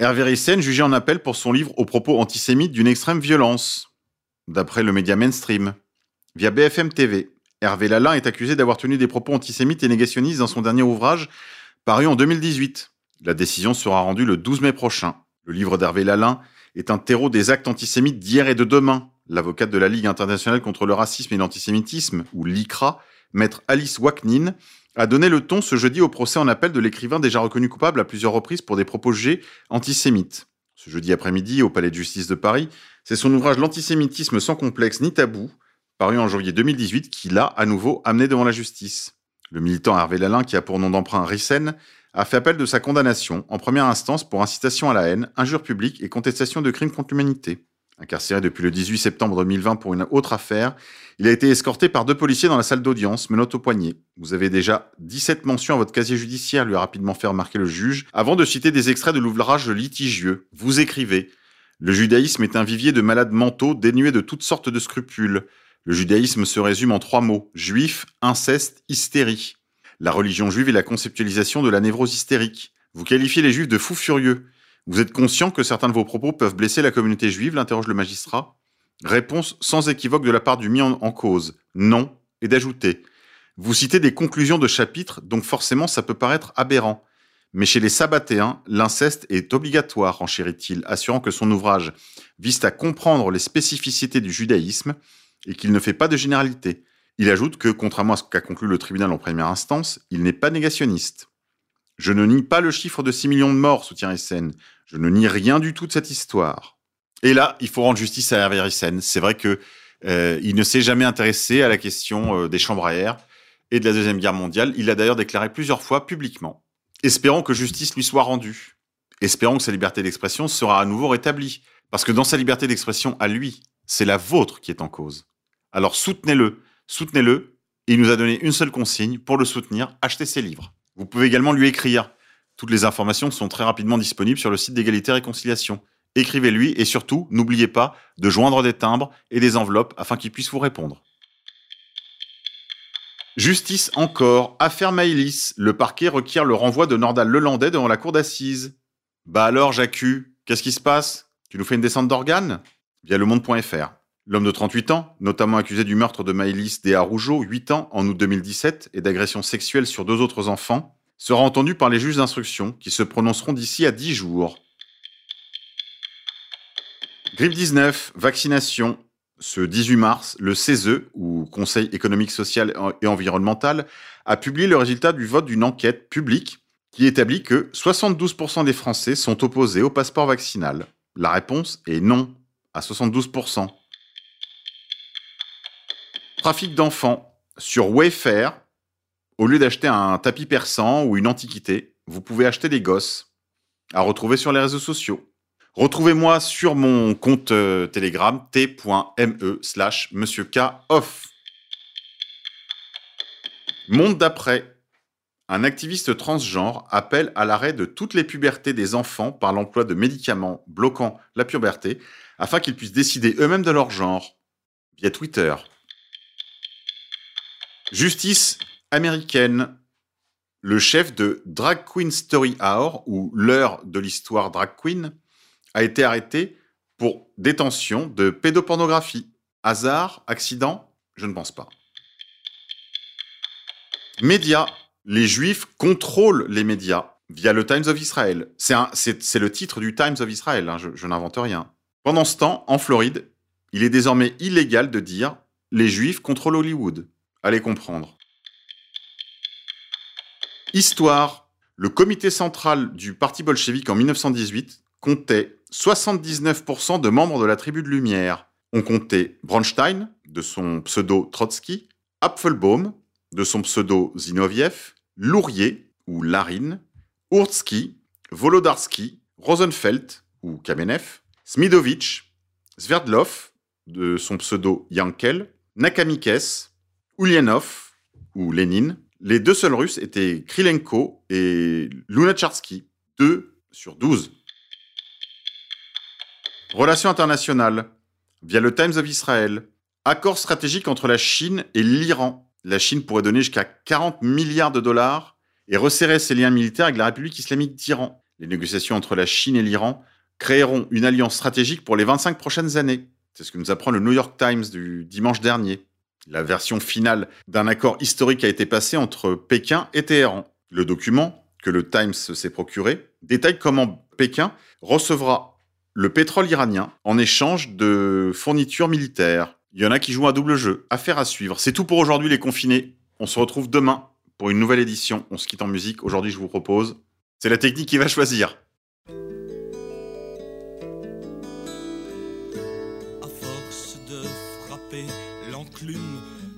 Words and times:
Hervé 0.00 0.24
Ryssen 0.24 0.60
jugé 0.60 0.82
en 0.82 0.92
appel 0.92 1.20
pour 1.20 1.36
son 1.36 1.52
livre 1.52 1.70
aux 1.78 1.84
propos 1.84 2.18
antisémites 2.18 2.72
d'une 2.72 2.88
extrême 2.88 3.20
violence, 3.20 3.92
d'après 4.48 4.82
le 4.82 4.90
média 4.90 5.14
mainstream. 5.14 5.74
Via 6.34 6.50
BFM 6.50 6.92
TV, 6.92 7.30
Hervé 7.60 7.86
Lalin 7.86 8.14
est 8.14 8.26
accusé 8.26 8.56
d'avoir 8.56 8.78
tenu 8.78 8.98
des 8.98 9.06
propos 9.06 9.32
antisémites 9.32 9.84
et 9.84 9.88
négationnistes 9.88 10.40
dans 10.40 10.48
son 10.48 10.62
dernier 10.62 10.82
ouvrage, 10.82 11.28
paru 11.84 12.08
en 12.08 12.16
2018. 12.16 12.90
La 13.20 13.34
décision 13.34 13.74
sera 13.74 14.00
rendue 14.00 14.24
le 14.24 14.36
12 14.36 14.60
mai 14.60 14.72
prochain. 14.72 15.14
Le 15.44 15.52
livre 15.52 15.78
d'Hervé 15.78 16.02
Lalin 16.02 16.40
est 16.74 16.90
un 16.90 16.98
terreau 16.98 17.30
des 17.30 17.50
actes 17.50 17.68
antisémites 17.68 18.18
d'hier 18.18 18.48
et 18.48 18.56
de 18.56 18.64
demain. 18.64 19.08
L'avocate 19.28 19.70
de 19.70 19.78
la 19.78 19.88
Ligue 19.88 20.08
internationale 20.08 20.62
contre 20.62 20.84
le 20.84 20.94
racisme 20.94 21.32
et 21.32 21.36
l'antisémitisme, 21.36 22.24
ou 22.32 22.44
l'ICRA, 22.44 23.00
maître 23.32 23.62
Alice 23.68 23.98
Waknin, 23.98 24.54
a 24.96 25.06
donné 25.06 25.28
le 25.28 25.40
ton 25.40 25.62
ce 25.62 25.76
jeudi 25.76 26.00
au 26.00 26.08
procès 26.08 26.38
en 26.38 26.48
appel 26.48 26.72
de 26.72 26.80
l'écrivain 26.80 27.20
déjà 27.20 27.40
reconnu 27.40 27.68
coupable 27.68 28.00
à 28.00 28.04
plusieurs 28.04 28.32
reprises 28.32 28.62
pour 28.62 28.76
des 28.76 28.84
propos 28.84 29.12
jugés 29.12 29.40
antisémites. 29.70 30.48
Ce 30.74 30.90
jeudi 30.90 31.12
après-midi, 31.12 31.62
au 31.62 31.70
Palais 31.70 31.90
de 31.90 31.94
justice 31.94 32.26
de 32.26 32.34
Paris, 32.34 32.68
c'est 33.04 33.16
son 33.16 33.32
ouvrage 33.32 33.58
L'antisémitisme 33.58 34.40
sans 34.40 34.56
complexe 34.56 35.00
ni 35.00 35.12
tabou, 35.12 35.50
paru 35.98 36.18
en 36.18 36.28
janvier 36.28 36.52
2018, 36.52 37.10
qui 37.10 37.28
l'a 37.28 37.44
à 37.44 37.66
nouveau 37.66 38.02
amené 38.04 38.28
devant 38.28 38.44
la 38.44 38.52
justice. 38.52 39.14
Le 39.50 39.60
militant 39.60 39.98
Hervé 39.98 40.18
Lalin, 40.18 40.44
qui 40.44 40.56
a 40.56 40.62
pour 40.62 40.78
nom 40.78 40.90
d'emprunt 40.90 41.24
Rissen, 41.24 41.74
a 42.14 42.24
fait 42.24 42.36
appel 42.36 42.56
de 42.56 42.66
sa 42.66 42.80
condamnation 42.80 43.44
en 43.48 43.58
première 43.58 43.86
instance 43.86 44.28
pour 44.28 44.42
incitation 44.42 44.90
à 44.90 44.94
la 44.94 45.02
haine, 45.08 45.30
injure 45.36 45.62
publique 45.62 46.02
et 46.02 46.08
contestation 46.08 46.62
de 46.62 46.70
crimes 46.70 46.90
contre 46.90 47.14
l'humanité. 47.14 47.64
Incarcéré 48.02 48.40
depuis 48.40 48.64
le 48.64 48.72
18 48.72 48.98
septembre 48.98 49.36
2020 49.44 49.76
pour 49.76 49.94
une 49.94 50.08
autre 50.10 50.32
affaire, 50.32 50.74
il 51.20 51.28
a 51.28 51.30
été 51.30 51.48
escorté 51.48 51.88
par 51.88 52.04
deux 52.04 52.16
policiers 52.16 52.48
dans 52.48 52.56
la 52.56 52.64
salle 52.64 52.82
d'audience, 52.82 53.30
menottes 53.30 53.54
au 53.54 53.60
poignet. 53.60 53.94
Vous 54.16 54.34
avez 54.34 54.50
déjà 54.50 54.90
17 54.98 55.46
mentions 55.46 55.74
à 55.74 55.76
votre 55.76 55.92
casier 55.92 56.16
judiciaire, 56.16 56.64
lui 56.64 56.74
a 56.74 56.80
rapidement 56.80 57.14
fait 57.14 57.28
remarquer 57.28 57.58
le 57.58 57.64
juge, 57.64 58.06
avant 58.12 58.34
de 58.34 58.44
citer 58.44 58.72
des 58.72 58.90
extraits 58.90 59.14
de 59.14 59.20
l'ouvrage 59.20 59.70
litigieux. 59.70 60.48
Vous 60.52 60.80
écrivez 60.80 61.30
Le 61.78 61.92
judaïsme 61.92 62.42
est 62.42 62.56
un 62.56 62.64
vivier 62.64 62.90
de 62.90 63.02
malades 63.02 63.30
mentaux 63.30 63.74
dénués 63.74 64.10
de 64.10 64.20
toutes 64.20 64.42
sortes 64.42 64.68
de 64.68 64.80
scrupules. 64.80 65.46
Le 65.84 65.94
judaïsme 65.94 66.44
se 66.44 66.58
résume 66.58 66.90
en 66.90 66.98
trois 66.98 67.20
mots 67.20 67.52
juif, 67.54 68.06
inceste, 68.20 68.82
hystérie. 68.88 69.54
La 70.00 70.10
religion 70.10 70.50
juive 70.50 70.70
est 70.70 70.72
la 70.72 70.82
conceptualisation 70.82 71.62
de 71.62 71.70
la 71.70 71.78
névrose 71.78 72.14
hystérique. 72.14 72.72
Vous 72.94 73.04
qualifiez 73.04 73.42
les 73.42 73.52
juifs 73.52 73.68
de 73.68 73.78
fous 73.78 73.94
furieux. 73.94 74.46
Vous 74.86 75.00
êtes 75.00 75.12
conscient 75.12 75.50
que 75.50 75.62
certains 75.62 75.88
de 75.88 75.92
vos 75.92 76.04
propos 76.04 76.32
peuvent 76.32 76.56
blesser 76.56 76.82
la 76.82 76.90
communauté 76.90 77.30
juive 77.30 77.54
l'interroge 77.54 77.86
le 77.86 77.94
magistrat. 77.94 78.58
Réponse 79.04 79.56
sans 79.60 79.88
équivoque 79.88 80.24
de 80.24 80.30
la 80.30 80.40
part 80.40 80.56
du 80.56 80.68
mis 80.68 80.82
en, 80.82 81.12
cause. 81.12 81.56
Non. 81.74 82.16
Et 82.40 82.48
d'ajouter. 82.48 83.02
Vous 83.56 83.74
citez 83.74 84.00
des 84.00 84.14
conclusions 84.14 84.58
de 84.58 84.66
chapitres, 84.66 85.20
donc 85.20 85.44
forcément 85.44 85.86
ça 85.86 86.02
peut 86.02 86.14
paraître 86.14 86.52
aberrant. 86.56 87.04
Mais 87.52 87.66
chez 87.66 87.78
les 87.78 87.88
sabbatéens, 87.88 88.62
l'inceste 88.66 89.26
est 89.28 89.54
obligatoire, 89.54 90.22
enchérit-il, 90.22 90.82
assurant 90.86 91.20
que 91.20 91.30
son 91.30 91.50
ouvrage 91.50 91.92
vise 92.38 92.64
à 92.64 92.70
comprendre 92.70 93.30
les 93.30 93.38
spécificités 93.38 94.20
du 94.20 94.32
judaïsme 94.32 94.94
et 95.46 95.54
qu'il 95.54 95.70
ne 95.70 95.78
fait 95.78 95.92
pas 95.92 96.08
de 96.08 96.16
généralité. 96.16 96.84
Il 97.18 97.30
ajoute 97.30 97.58
que, 97.58 97.68
contrairement 97.68 98.14
à 98.14 98.16
ce 98.16 98.24
qu'a 98.24 98.40
conclu 98.40 98.66
le 98.66 98.78
tribunal 98.78 99.12
en 99.12 99.18
première 99.18 99.46
instance, 99.46 100.00
il 100.10 100.22
n'est 100.22 100.32
pas 100.32 100.50
négationniste. 100.50 101.28
Je 101.98 102.12
ne 102.12 102.24
nie 102.26 102.42
pas 102.42 102.60
le 102.60 102.70
chiffre 102.70 103.02
de 103.02 103.12
6 103.12 103.28
millions 103.28 103.52
de 103.52 103.58
morts, 103.58 103.84
soutient 103.84 104.16
SN. 104.16 104.50
Je 104.86 104.96
ne 104.96 105.08
nie 105.08 105.28
rien 105.28 105.60
du 105.60 105.74
tout 105.74 105.86
de 105.86 105.92
cette 105.92 106.10
histoire. 106.10 106.78
Et 107.22 107.34
là, 107.34 107.56
il 107.60 107.68
faut 107.68 107.82
rendre 107.82 107.98
justice 107.98 108.32
à 108.32 108.38
Hervé 108.38 108.60
Ryssen. 108.60 109.00
C'est 109.00 109.20
vrai 109.20 109.34
que 109.34 109.60
euh, 110.04 110.40
il 110.42 110.56
ne 110.56 110.62
s'est 110.62 110.80
jamais 110.80 111.04
intéressé 111.04 111.62
à 111.62 111.68
la 111.68 111.78
question 111.78 112.36
euh, 112.36 112.48
des 112.48 112.58
chambres 112.58 112.86
à 112.86 112.94
air 112.94 113.18
et 113.70 113.78
de 113.78 113.84
la 113.84 113.92
Deuxième 113.92 114.18
Guerre 114.18 114.32
mondiale. 114.32 114.74
Il 114.76 114.86
l'a 114.86 114.94
d'ailleurs 114.94 115.16
déclaré 115.16 115.52
plusieurs 115.52 115.82
fois 115.82 116.06
publiquement. 116.06 116.64
Espérons 117.02 117.42
que 117.42 117.54
justice 117.54 117.94
lui 117.94 118.02
soit 118.02 118.22
rendue. 118.22 118.76
Espérons 119.20 119.58
que 119.58 119.62
sa 119.62 119.72
liberté 119.72 120.02
d'expression 120.02 120.48
sera 120.48 120.80
à 120.80 120.84
nouveau 120.84 121.08
rétablie. 121.08 121.62
Parce 121.90 122.04
que 122.04 122.12
dans 122.12 122.24
sa 122.24 122.36
liberté 122.36 122.66
d'expression 122.66 123.16
à 123.20 123.28
lui, 123.28 123.62
c'est 123.86 124.04
la 124.04 124.16
vôtre 124.16 124.60
qui 124.60 124.70
est 124.70 124.82
en 124.82 124.88
cause. 124.88 125.26
Alors 125.70 125.94
soutenez-le, 125.94 126.62
soutenez-le. 126.86 127.56
Il 127.86 128.00
nous 128.00 128.10
a 128.10 128.16
donné 128.16 128.40
une 128.40 128.52
seule 128.52 128.70
consigne 128.70 129.18
pour 129.18 129.36
le 129.36 129.44
soutenir, 129.44 129.96
achetez 130.02 130.26
ses 130.26 130.42
livres. 130.42 130.72
Vous 130.96 131.06
pouvez 131.06 131.26
également 131.26 131.52
lui 131.52 131.68
écrire. 131.68 132.10
Toutes 132.56 132.70
les 132.70 132.84
informations 132.84 133.30
sont 133.30 133.48
très 133.48 133.64
rapidement 133.64 133.98
disponibles 133.98 134.38
sur 134.38 134.50
le 134.50 134.56
site 134.56 134.74
d'égalité 134.74 135.12
réconciliation. 135.12 135.80
Écrivez-lui 136.14 136.74
et 136.76 136.84
surtout, 136.84 137.26
n'oubliez 137.30 137.68
pas 137.68 137.96
de 138.18 138.28
joindre 138.28 138.62
des 138.62 138.74
timbres 138.74 139.10
et 139.30 139.40
des 139.40 139.56
enveloppes 139.56 139.94
afin 139.96 140.16
qu'il 140.16 140.30
puisse 140.30 140.50
vous 140.50 140.58
répondre. 140.58 141.02
Justice 143.36 143.90
encore. 143.94 144.56
Affaire 144.58 144.92
Maïlis. 144.92 145.54
Le 145.56 145.74
parquet 145.74 146.08
requiert 146.08 146.44
le 146.44 146.54
renvoi 146.54 146.86
de 146.86 146.98
Nordal 146.98 147.28
Lelandais 147.28 147.70
devant 147.70 147.88
la 147.88 147.96
cour 147.96 148.12
d'assises. 148.12 148.78
Bah 149.24 149.46
alors, 149.46 149.72
Jacu, 149.72 150.36
qu'est-ce 150.44 150.62
qui 150.62 150.72
se 150.72 150.80
passe? 150.80 151.30
Tu 151.48 151.56
nous 151.56 151.64
fais 151.64 151.76
une 151.76 151.80
descente 151.80 152.08
d'organes? 152.08 152.60
Via 153.04 153.16
le 153.16 153.24
monde.fr. 153.24 154.01
L'homme 154.26 154.44
de 154.44 154.52
38 154.52 154.92
ans, 154.92 155.16
notamment 155.18 155.56
accusé 155.56 155.82
du 155.82 155.96
meurtre 155.96 156.22
de 156.22 156.32
Maëlys 156.32 156.80
Déa 156.82 157.00
Rougeau, 157.00 157.42
8 157.42 157.72
ans, 157.72 157.88
en 157.90 158.06
août 158.06 158.16
2017, 158.16 158.90
et 158.94 159.00
d'agression 159.00 159.42
sexuelle 159.42 159.86
sur 159.86 160.04
deux 160.04 160.20
autres 160.20 160.48
enfants, 160.48 160.96
sera 161.18 161.40
entendu 161.42 161.74
par 161.74 161.88
les 161.88 161.98
juges 161.98 162.16
d'instruction, 162.16 162.72
qui 162.72 162.92
se 162.92 163.02
prononceront 163.02 163.52
d'ici 163.52 163.84
à 163.84 163.90
10 163.90 164.14
jours. 164.14 164.58
Grippe 167.36 167.54
19, 167.54 168.12
vaccination. 168.14 168.96
Ce 169.40 169.60
18 169.60 169.96
mars, 169.96 170.36
le 170.38 170.54
CESE, 170.54 171.00
ou 171.14 171.46
Conseil 171.46 171.88
économique, 171.92 172.30
social 172.30 172.72
et 173.00 173.08
environnemental, 173.08 173.86
a 174.24 174.36
publié 174.36 174.68
le 174.68 174.76
résultat 174.76 175.12
du 175.12 175.26
vote 175.26 175.46
d'une 175.46 175.64
enquête 175.64 176.08
publique 176.10 176.58
qui 176.92 177.06
établit 177.06 177.42
que 177.42 177.70
72% 177.72 178.64
des 178.64 178.72
Français 178.72 179.16
sont 179.16 179.42
opposés 179.42 179.82
au 179.82 179.90
passeport 179.90 180.26
vaccinal. 180.26 180.86
La 181.16 181.32
réponse 181.32 181.82
est 181.88 182.00
non, 182.00 182.32
à 182.72 182.80
72%. 182.80 183.68
Trafic 186.42 186.74
d'enfants. 186.74 187.38
Sur 187.56 187.90
Wayfair, 187.90 188.60
au 189.38 189.46
lieu 189.46 189.60
d'acheter 189.60 189.86
un 189.86 190.18
tapis 190.18 190.44
persan 190.44 191.04
ou 191.04 191.16
une 191.16 191.28
antiquité, 191.28 191.94
vous 192.08 192.20
pouvez 192.20 192.46
acheter 192.46 192.68
des 192.68 192.80
gosses 192.80 193.32
à 193.94 194.00
retrouver 194.00 194.36
sur 194.36 194.50
les 194.50 194.58
réseaux 194.58 194.80
sociaux. 194.80 195.32
Retrouvez-moi 195.74 196.40
sur 196.40 196.74
mon 196.74 197.14
compte 197.14 197.52
euh, 197.52 197.86
Telegram 197.86 198.44
t.me 198.50 199.60
slash 199.62 200.10
monsieur. 200.10 200.50
Monde 203.88 204.18
d'après. 204.18 204.76
Un 205.48 205.62
activiste 205.62 206.16
transgenre 206.16 206.88
appelle 206.90 207.30
à 207.36 207.44
l'arrêt 207.44 207.72
de 207.72 207.84
toutes 207.84 208.14
les 208.14 208.24
pubertés 208.24 208.72
des 208.72 208.96
enfants 208.96 209.30
par 209.30 209.52
l'emploi 209.52 209.84
de 209.84 209.94
médicaments 209.94 210.64
bloquant 210.66 211.20
la 211.36 211.44
puberté 211.44 212.00
afin 212.38 212.58
qu'ils 212.58 212.74
puissent 212.74 212.90
décider 212.90 213.36
eux-mêmes 213.38 213.62
de 213.62 213.70
leur 213.70 213.90
genre 213.90 214.36
via 214.98 215.12
Twitter. 215.12 215.54
Justice 217.92 218.58
américaine. 218.90 219.76
Le 220.62 220.78
chef 220.78 221.14
de 221.14 221.42
Drag 221.44 221.84
Queen 221.84 222.10
Story 222.10 222.56
Hour, 222.58 223.02
ou 223.06 223.30
l'heure 223.34 223.84
de 223.84 223.98
l'histoire 223.98 224.50
drag 224.50 224.70
queen, 224.80 225.12
a 225.74 225.82
été 225.82 226.02
arrêté 226.02 226.56
pour 226.96 227.28
détention 227.36 228.06
de 228.06 228.30
pédopornographie. 228.30 229.28
Hasard 229.62 230.24
Accident 230.26 230.90
Je 231.16 231.26
ne 231.26 231.34
pense 231.34 231.52
pas. 231.52 231.68
Médias. 234.22 234.66
Les 235.04 235.26
Juifs 235.26 235.66
contrôlent 235.76 236.46
les 236.48 236.64
médias 236.64 237.16
via 237.28 237.52
le 237.52 237.66
Times 237.66 237.88
of 237.88 238.00
Israel. 238.00 238.48
C'est 238.56 239.38
le 239.38 239.50
titre 239.50 239.80
du 239.80 239.94
Times 239.94 240.16
of 240.20 240.30
Israel, 240.30 240.68
hein, 240.68 240.78
je 240.78 241.06
n'invente 241.08 241.36
rien. 241.36 241.70
Pendant 242.04 242.24
ce 242.24 242.36
temps, 242.36 242.64
en 242.68 242.78
Floride, 242.78 243.28
il 243.72 243.82
est 243.82 243.90
désormais 243.90 244.34
illégal 244.38 244.90
de 244.90 245.00
dire 245.00 245.36
les 245.72 245.88
Juifs 245.88 246.20
contrôlent 246.20 246.56
Hollywood. 246.56 247.08
Allez 247.42 247.60
comprendre. 247.60 248.16
Histoire. 250.72 251.48
Le 251.76 251.88
comité 251.88 252.30
central 252.30 252.92
du 252.92 253.14
Parti 253.14 253.42
bolchevique 253.42 253.88
en 253.90 253.94
1918 253.94 254.82
comptait 255.00 255.58
79% 255.72 257.00
de 257.00 257.08
membres 257.08 257.40
de 257.40 257.46
la 257.46 257.56
tribu 257.56 257.82
de 257.82 257.88
Lumière. 257.88 258.46
On 258.72 258.82
comptait 258.82 259.38
Bronstein, 259.42 260.10
de 260.26 260.42
son 260.42 260.80
pseudo 260.82 261.24
Trotsky, 261.32 261.88
Apfelbaum, 262.20 262.94
de 263.32 263.44
son 263.44 263.62
pseudo 263.62 264.12
Zinoviev, 264.16 264.94
Lourier, 265.16 265.90
ou 266.06 266.22
Larine, 266.22 266.80
Urtsky, 267.32 267.98
Volodarsky, 268.30 269.20
Rosenfeld, 269.38 270.12
ou 270.42 270.58
Kamenev, 270.58 271.20
Smidovitch, 271.44 272.32
Sverdlov, 272.78 273.50
de 273.86 274.16
son 274.16 274.36
pseudo 274.38 274.86
Yankel, 274.90 275.52
Nakamikes, 275.76 276.71
Ulyanov, 277.18 277.92
ou 278.34 278.52
Lénine, 278.52 278.96
les 279.20 279.38
deux 279.38 279.54
seuls 279.54 279.74
Russes 279.74 279.98
étaient 279.98 280.44
Krylenko 280.46 281.24
et 281.30 281.90
Lunacharsky, 282.08 282.84
2 283.18 283.54
sur 283.70 283.96
12. 283.96 284.32
Relations 286.74 287.10
internationales, 287.10 287.90
via 288.42 288.60
le 288.60 288.74
Times 288.74 288.96
of 288.96 289.08
Israel. 289.08 289.68
Accord 290.04 290.38
stratégique 290.38 290.88
entre 290.88 291.06
la 291.06 291.18
Chine 291.18 291.64
et 291.74 291.82
l'Iran. 291.82 292.50
La 292.64 292.78
Chine 292.78 293.02
pourrait 293.02 293.22
donner 293.22 293.40
jusqu'à 293.40 293.64
40 293.64 294.22
milliards 294.22 294.72
de 294.72 294.80
dollars 294.80 295.36
et 295.68 295.76
resserrer 295.76 296.18
ses 296.18 296.34
liens 296.34 296.50
militaires 296.50 296.86
avec 296.86 296.96
la 296.96 297.06
République 297.06 297.38
islamique 297.38 297.76
d'Iran. 297.76 298.24
Les 298.38 298.46
négociations 298.46 298.96
entre 298.96 299.14
la 299.14 299.26
Chine 299.26 299.54
et 299.54 299.62
l'Iran 299.62 300.04
créeront 300.38 300.88
une 300.90 301.04
alliance 301.04 301.36
stratégique 301.36 301.84
pour 301.84 301.96
les 301.96 302.04
25 302.04 302.38
prochaines 302.38 302.76
années. 302.76 303.06
C'est 303.34 303.44
ce 303.44 303.52
que 303.52 303.58
nous 303.58 303.70
apprend 303.70 303.92
le 303.92 304.00
New 304.00 304.12
York 304.12 304.36
Times 304.36 304.64
du 304.64 305.04
dimanche 305.04 305.40
dernier. 305.40 305.86
La 306.28 306.42
version 306.42 306.78
finale 306.78 307.28
d'un 307.48 307.66
accord 307.66 307.96
historique 308.00 308.44
a 308.44 308.48
été 308.48 308.64
passée 308.66 308.96
entre 308.96 309.34
Pékin 309.34 309.88
et 309.92 310.04
Téhéran. 310.04 310.46
Le 310.70 310.84
document, 310.84 311.44
que 311.62 311.70
le 311.70 311.88
Times 311.88 312.14
s'est 312.14 312.50
procuré, 312.50 313.08
détaille 313.22 313.58
comment 313.58 314.06
Pékin 314.16 314.52
recevra 314.82 315.58
le 315.94 316.12
pétrole 316.12 316.50
iranien 316.50 316.92
en 317.04 317.18
échange 317.18 317.70
de 317.70 318.30
fournitures 318.34 318.88
militaires. 318.88 319.58
Il 319.72 319.82
y 319.82 319.86
en 319.86 319.90
a 319.90 319.98
qui 319.98 320.12
jouent 320.12 320.28
un 320.28 320.32
double 320.32 320.56
jeu. 320.56 320.86
Affaire 320.90 321.18
à 321.18 321.24
suivre. 321.24 321.58
C'est 321.58 321.72
tout 321.72 321.84
pour 321.84 321.98
aujourd'hui 321.98 322.28
les 322.28 322.38
confinés. 322.38 322.94
On 323.18 323.26
se 323.26 323.38
retrouve 323.38 323.68
demain 323.68 324.08
pour 324.38 324.50
une 324.50 324.58
nouvelle 324.58 324.80
édition. 324.80 325.26
On 325.30 325.38
se 325.38 325.46
quitte 325.46 325.62
en 325.62 325.66
musique. 325.66 326.04
Aujourd'hui, 326.04 326.30
je 326.30 326.38
vous 326.38 326.48
propose. 326.48 326.96
C'est 327.38 327.48
la 327.48 327.58
technique 327.58 327.88
qui 327.88 327.98
va 327.98 328.08
choisir. 328.08 328.56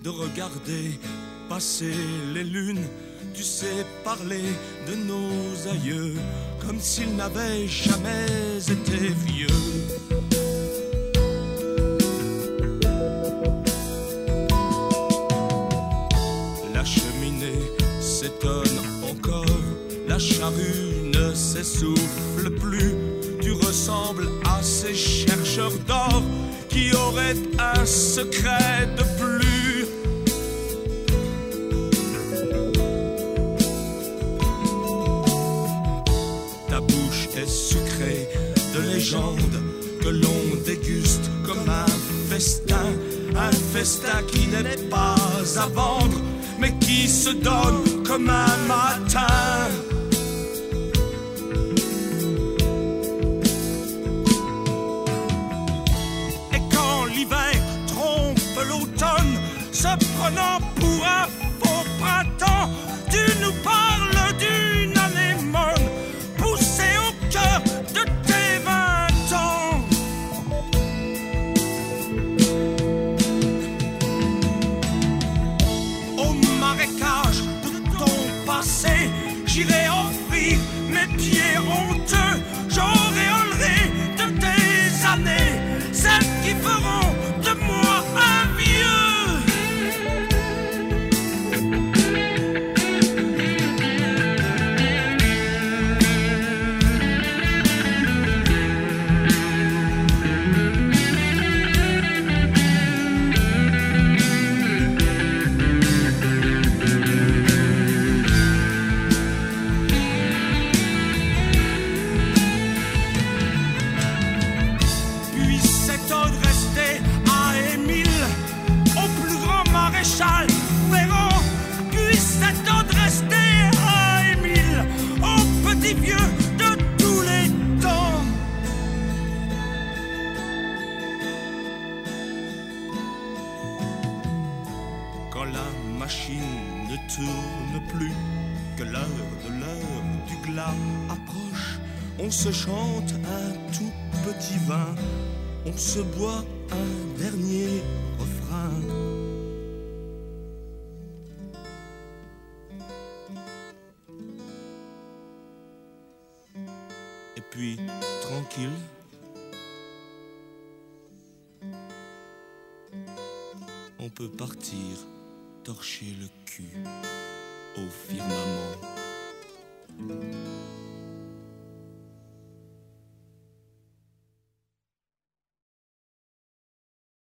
De 0.03 0.11
regarder 0.11 0.99
passer 1.49 1.95
les 2.33 2.45
lunes, 2.45 2.85
tu 3.35 3.43
sais 3.43 3.85
parler 4.05 4.45
de 4.89 4.95
nos 4.95 5.69
aïeux 5.71 6.15
comme 6.67 6.81
s'ils 6.81 7.15
n'avaient 7.15 7.67
jamais 7.67 8.27
été 8.61 9.09
vieux. 9.27 9.47
La 16.73 16.85
cheminée 16.85 17.63
s'étonne 18.01 18.79
encore, 19.11 19.45
la 20.09 20.19
charrue 20.19 21.11
ne 21.13 21.35
s'essouffle 21.35 22.51
plus. 22.61 22.95
Tu 23.41 23.53
ressembles 23.53 24.29
à 24.47 24.63
ces 24.63 24.95
chercheurs 24.95 25.79
d'or 25.87 26.23
qui 26.69 26.95
auraient 26.95 27.37
un 27.59 27.85
secret 27.85 28.89
de 28.97 29.05
que 39.13 40.09
l'on 40.09 40.63
déguste 40.65 41.31
comme 41.47 41.69
un 41.69 41.87
festin, 42.31 42.87
un 43.37 43.53
festin 43.53 44.23
qui 44.29 44.47
n'est 44.49 44.89
pas 44.89 45.15
à 45.59 45.67
vendre, 45.67 46.17
mais 46.59 46.73
qui 46.79 47.07
se 47.07 47.29
donne 47.29 48.03
comme 48.07 48.31
un 48.31 48.57
matin. 48.67 49.69
Et 56.55 56.63
quand 56.73 57.05
l'hiver 57.05 57.61
trompe 57.87 58.39
l'automne, 58.71 59.39
se 59.71 59.89
prenant 60.17 60.61
pour 60.77 61.05
un 61.05 61.27
faux 61.61 61.85
printemps, 62.01 62.71
tu 63.11 63.21
nous 63.43 63.53
parles 63.63 64.04
machine 136.05 136.43
ne 136.91 136.97
tourne 137.15 137.77
plus, 137.89 138.13
que 138.77 138.83
l'heure 138.83 139.31
de 139.45 139.51
l'heure 139.61 140.03
du 140.29 140.37
glas. 140.47 140.75
Approche, 141.09 141.79
on 142.19 142.31
se 142.31 142.53
chante 142.53 143.15
un 143.39 143.51
tout 143.73 143.95
petit 144.23 144.59
vin, 144.67 144.95
on 145.65 145.75
se 145.75 146.01
boit 146.01 146.45
un 146.83 147.19
dernier 147.19 147.83
refrain. 148.19 148.71
Et 157.39 157.43
puis, 157.51 157.79
tranquille, 158.21 158.79
on 163.99 164.11
peut 164.11 164.29
partir 164.29 165.14
torcher 165.65 166.15
le 166.21 166.29
cul 166.45 166.75
au 167.79 167.89
firmament. 168.07 168.81